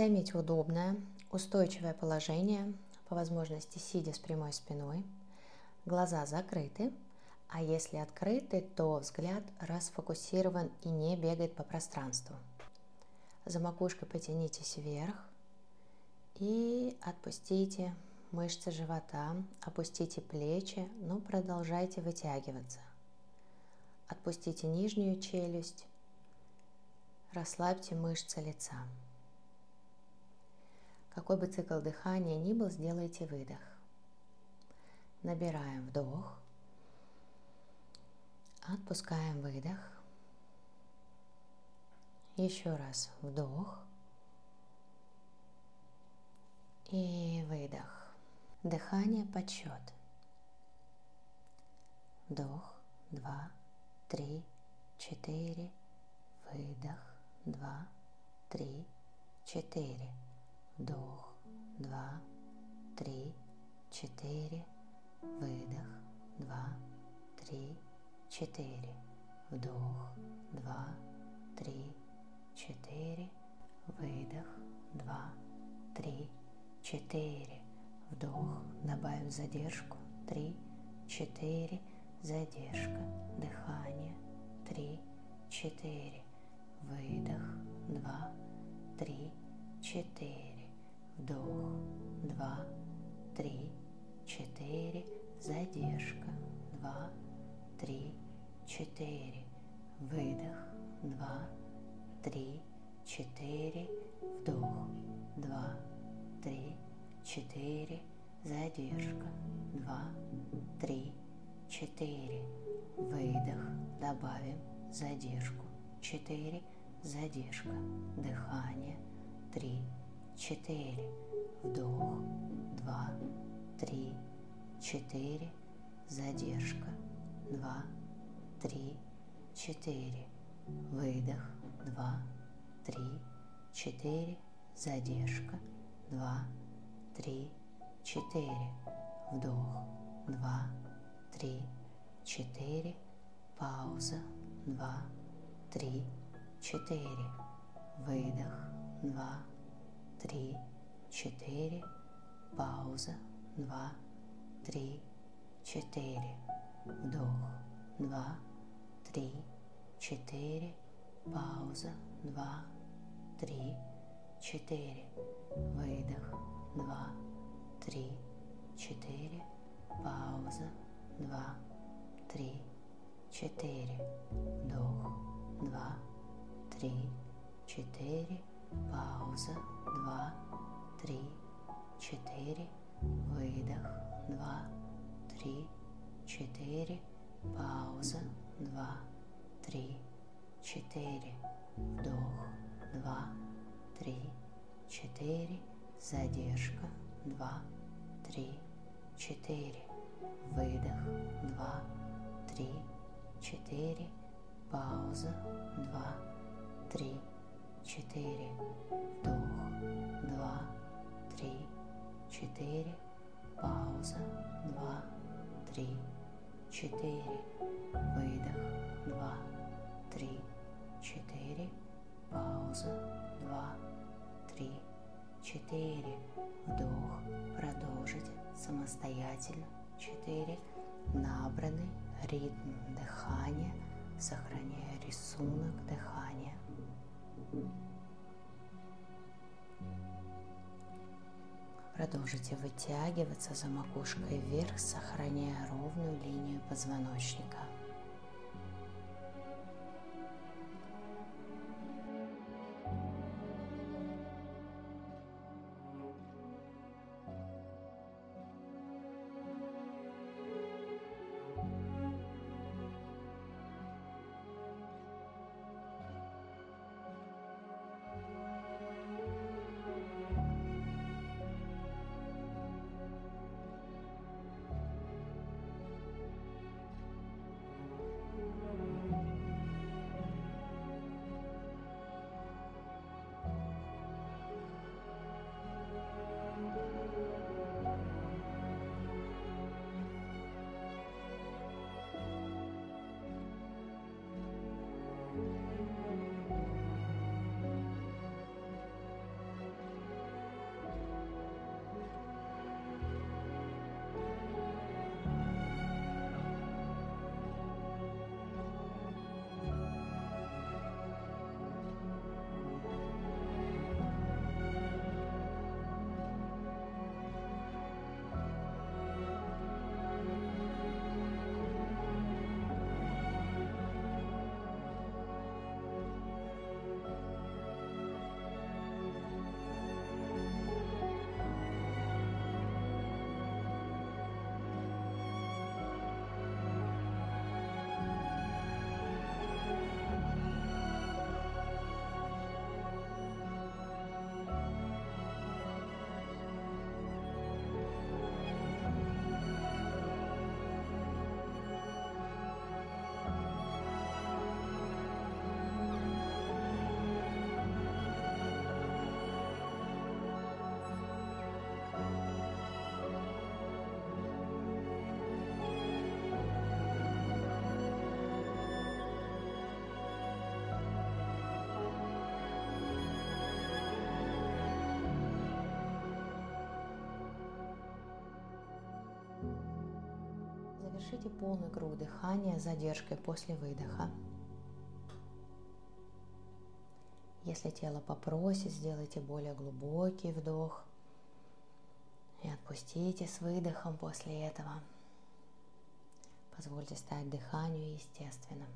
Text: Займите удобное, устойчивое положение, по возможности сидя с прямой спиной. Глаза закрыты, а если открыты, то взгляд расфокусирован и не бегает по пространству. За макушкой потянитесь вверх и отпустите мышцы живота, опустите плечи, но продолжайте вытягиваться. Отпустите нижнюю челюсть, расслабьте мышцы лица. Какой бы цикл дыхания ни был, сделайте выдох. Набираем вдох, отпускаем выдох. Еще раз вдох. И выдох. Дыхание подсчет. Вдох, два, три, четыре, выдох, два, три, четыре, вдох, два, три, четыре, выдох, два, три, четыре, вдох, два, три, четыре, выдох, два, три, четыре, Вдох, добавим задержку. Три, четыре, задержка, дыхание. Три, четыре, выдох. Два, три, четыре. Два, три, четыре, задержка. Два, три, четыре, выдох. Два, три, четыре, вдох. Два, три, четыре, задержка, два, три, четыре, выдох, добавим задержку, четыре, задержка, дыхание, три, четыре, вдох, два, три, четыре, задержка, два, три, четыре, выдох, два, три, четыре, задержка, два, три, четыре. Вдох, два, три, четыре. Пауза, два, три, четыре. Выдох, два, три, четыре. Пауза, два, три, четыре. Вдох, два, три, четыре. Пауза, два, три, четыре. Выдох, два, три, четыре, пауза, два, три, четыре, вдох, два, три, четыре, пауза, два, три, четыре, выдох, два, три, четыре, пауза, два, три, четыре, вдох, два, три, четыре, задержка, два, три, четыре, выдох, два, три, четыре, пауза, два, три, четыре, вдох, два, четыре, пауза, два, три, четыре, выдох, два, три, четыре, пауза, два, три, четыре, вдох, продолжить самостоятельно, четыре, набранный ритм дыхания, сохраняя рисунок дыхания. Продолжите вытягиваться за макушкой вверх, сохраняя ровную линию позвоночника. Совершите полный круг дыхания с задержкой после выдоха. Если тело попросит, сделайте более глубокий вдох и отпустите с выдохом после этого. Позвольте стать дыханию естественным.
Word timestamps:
Займите 0.00 0.38
удобное, 0.38 0.96
устойчивое 1.30 1.92
положение, 1.92 2.72
по 3.10 3.14
возможности 3.14 3.76
сидя 3.76 4.14
с 4.14 4.18
прямой 4.18 4.54
спиной. 4.54 5.04
Глаза 5.84 6.24
закрыты, 6.24 6.90
а 7.50 7.62
если 7.62 7.98
открыты, 7.98 8.62
то 8.62 8.94
взгляд 8.94 9.42
расфокусирован 9.58 10.70
и 10.80 10.88
не 10.88 11.18
бегает 11.18 11.54
по 11.54 11.64
пространству. 11.64 12.34
За 13.44 13.60
макушкой 13.60 14.08
потянитесь 14.08 14.78
вверх 14.78 15.14
и 16.36 16.96
отпустите 17.02 17.94
мышцы 18.30 18.70
живота, 18.70 19.36
опустите 19.60 20.22
плечи, 20.22 20.88
но 21.02 21.18
продолжайте 21.18 22.00
вытягиваться. 22.00 22.80
Отпустите 24.08 24.66
нижнюю 24.66 25.20
челюсть, 25.20 25.84
расслабьте 27.34 27.94
мышцы 27.94 28.40
лица. 28.40 28.78
Какой 31.14 31.36
бы 31.36 31.46
цикл 31.46 31.80
дыхания 31.80 32.38
ни 32.38 32.52
был, 32.54 32.70
сделайте 32.70 33.26
выдох. 33.26 33.60
Набираем 35.22 35.86
вдох, 35.86 36.38
отпускаем 38.62 39.40
выдох. 39.42 39.78
Еще 42.36 42.74
раз 42.74 43.10
вдох. 43.20 43.80
И 46.90 47.44
выдох. 47.48 48.14
Дыхание 48.62 49.26
подсчет. 49.26 49.82
Вдох, 52.28 52.74
два, 53.10 53.50
три, 54.08 54.44
четыре, 54.98 55.70
выдох, 56.52 56.98
два, 57.44 57.88
три, 58.48 58.86
четыре, 59.44 60.10
вдох, 60.80 61.34
два, 61.78 62.20
три, 62.96 63.34
четыре, 63.90 64.64
выдох, 65.22 65.90
два, 66.38 66.68
три, 67.36 67.78
четыре, 68.28 68.94
вдох, 69.50 70.10
два, 70.52 70.88
три, 71.56 71.94
четыре, 72.54 73.30
выдох, 73.98 74.48
два, 74.94 75.32
три, 75.94 76.28
четыре, 76.82 77.60
Вдох, 78.10 78.64
добавим 78.82 79.30
задержку. 79.30 79.96
Три, 80.26 80.56
четыре, 81.06 81.80
задержка, 82.22 83.00
дыхание. 83.38 84.16
Три, 84.68 85.00
четыре, 85.48 86.24
выдох. 86.82 87.56
Два, 87.88 88.32
три, 88.98 89.32
четыре. 89.80 90.39
Два, 92.40 92.56
три, 93.36 93.70
четыре, 94.24 95.04
задержка. 95.42 96.26
Два, 96.72 97.10
три, 97.78 98.14
четыре, 98.66 99.44
выдох. 100.00 100.56
Два, 101.02 101.50
три, 102.24 102.62
четыре, 103.04 103.90
вдох. 104.22 104.88
Два, 105.36 105.76
три, 106.42 106.76
четыре, 107.26 108.00
задержка, 108.42 109.26
два, 109.74 110.00
три, 110.80 111.12
четыре, 111.68 112.42
выдох, 112.96 113.68
добавим 114.00 114.58
задержку, 114.90 115.66
четыре, 116.00 116.62
задержка, 117.02 117.74
дыхание, 118.16 118.96
три, 119.52 119.84
четыре, 120.38 121.04
вдох, 121.62 122.20
два, 122.76 123.10
три, 123.78 124.12
четыре, 124.80 125.50
задержка, 126.08 126.88
два, 127.50 127.84
три, 128.62 128.96
четыре, 129.54 130.26
выдох, 130.92 131.50
два, 131.84 132.22
три, 132.84 133.20
четыре, 133.72 134.36
задержка, 134.76 135.58
два, 136.10 136.38
три, 137.16 137.50
четыре. 138.02 138.70
Вдох, 139.32 139.84
два, 140.26 140.66
три, 141.38 141.62
четыре. 142.24 142.96
Пауза, 143.58 144.16
два, 144.66 145.02
три, 145.70 146.02
четыре. 146.60 147.26
Выдох, 148.06 148.70
два, 149.02 149.34
три, 150.18 150.56
четыре. 150.56 150.79
Пауза, 152.56 153.12
два, 153.54 153.92
три, 154.64 155.02
четыре. 155.62 156.34
Вдох, 156.86 157.50
два, 157.98 158.38
три, 159.04 159.30
четыре. 159.98 160.74
Пауза, 161.26 161.90
два, 162.22 162.64
три, 163.38 163.76
четыре. 164.40 165.04
Выдох, 165.74 166.32
два, 166.74 167.08
три, 167.84 168.10
четыре, 168.78 169.42
пауза, 170.02 170.70
два, 171.18 171.54
три, 172.32 172.62
четыре, 173.30 174.00
вдох, 174.30 175.12
два, 175.60 175.98
три, 176.78 176.94
четыре, 177.66 178.40
пауза, 178.90 179.52
два, 179.84 180.32
три, 181.02 181.18
четыре, 181.98 182.68
выдох, 183.00 183.88
два, 184.28 184.66
три, 185.30 185.66
четыре, 186.26 187.00
пауза, 187.56 188.18
два, 188.58 188.98
три, 189.66 189.96
четыре, 190.62 191.34
вдох, 191.76 192.46
два, 192.92 193.28
три, 193.98 194.30
четыре, 194.90 195.58
задержка, 195.98 196.86
два, 197.24 197.62
три, 198.28 198.50
четыре, 199.16 199.82
выдох, 200.50 201.00
два, 201.44 201.80
три, 202.54 202.68
четыре, 203.40 204.06
пауза, 204.70 205.30
два, 205.78 206.14
три, 206.92 207.18
четыре, 207.84 208.50
вдох, 209.22 210.28
два, 210.28 210.79
четыре, 212.40 212.94
пауза, 213.60 214.16
два, 214.64 215.02
три, 215.72 215.88
четыре, 216.70 217.40
выдох, 217.92 219.04
два, 219.04 219.34
три, 220.10 220.40
четыре, 221.02 221.68
пауза, 222.30 222.88
два, 223.42 223.74
три, 224.54 224.70
четыре, 225.42 226.16
вдох, 226.66 227.20
продолжить 227.58 228.30
самостоятельно, 228.56 229.66
четыре, 229.98 230.58
набранный 231.12 231.90
ритм 232.30 232.70
дыхания, 232.98 233.74
сохраняя 234.18 234.98
рисунок 235.06 235.74
дыхания. 235.86 236.54
Продолжите 242.00 242.56
вытягиваться 242.56 243.52
за 243.52 243.66
макушкой 243.66 244.38
вверх, 244.38 244.78
сохраняя 244.78 245.68
ровную 245.68 246.18
линию 246.24 246.58
позвоночника. 246.70 247.58
Совершите 381.10 381.28
полный 381.40 381.68
круг 381.70 381.96
дыхания 381.96 382.56
с 382.56 382.62
задержкой 382.62 383.16
после 383.16 383.56
выдоха. 383.56 384.08
Если 387.44 387.70
тело 387.70 387.98
попросит, 388.00 388.70
сделайте 388.70 389.18
более 389.18 389.54
глубокий 389.54 390.30
вдох 390.30 390.84
и 392.44 392.48
отпустите 392.48 393.26
с 393.26 393.40
выдохом 393.40 393.96
после 393.96 394.46
этого. 394.46 394.80
Позвольте 396.56 396.94
стать 396.94 397.28
дыханию 397.28 397.94
естественным. 397.94 398.68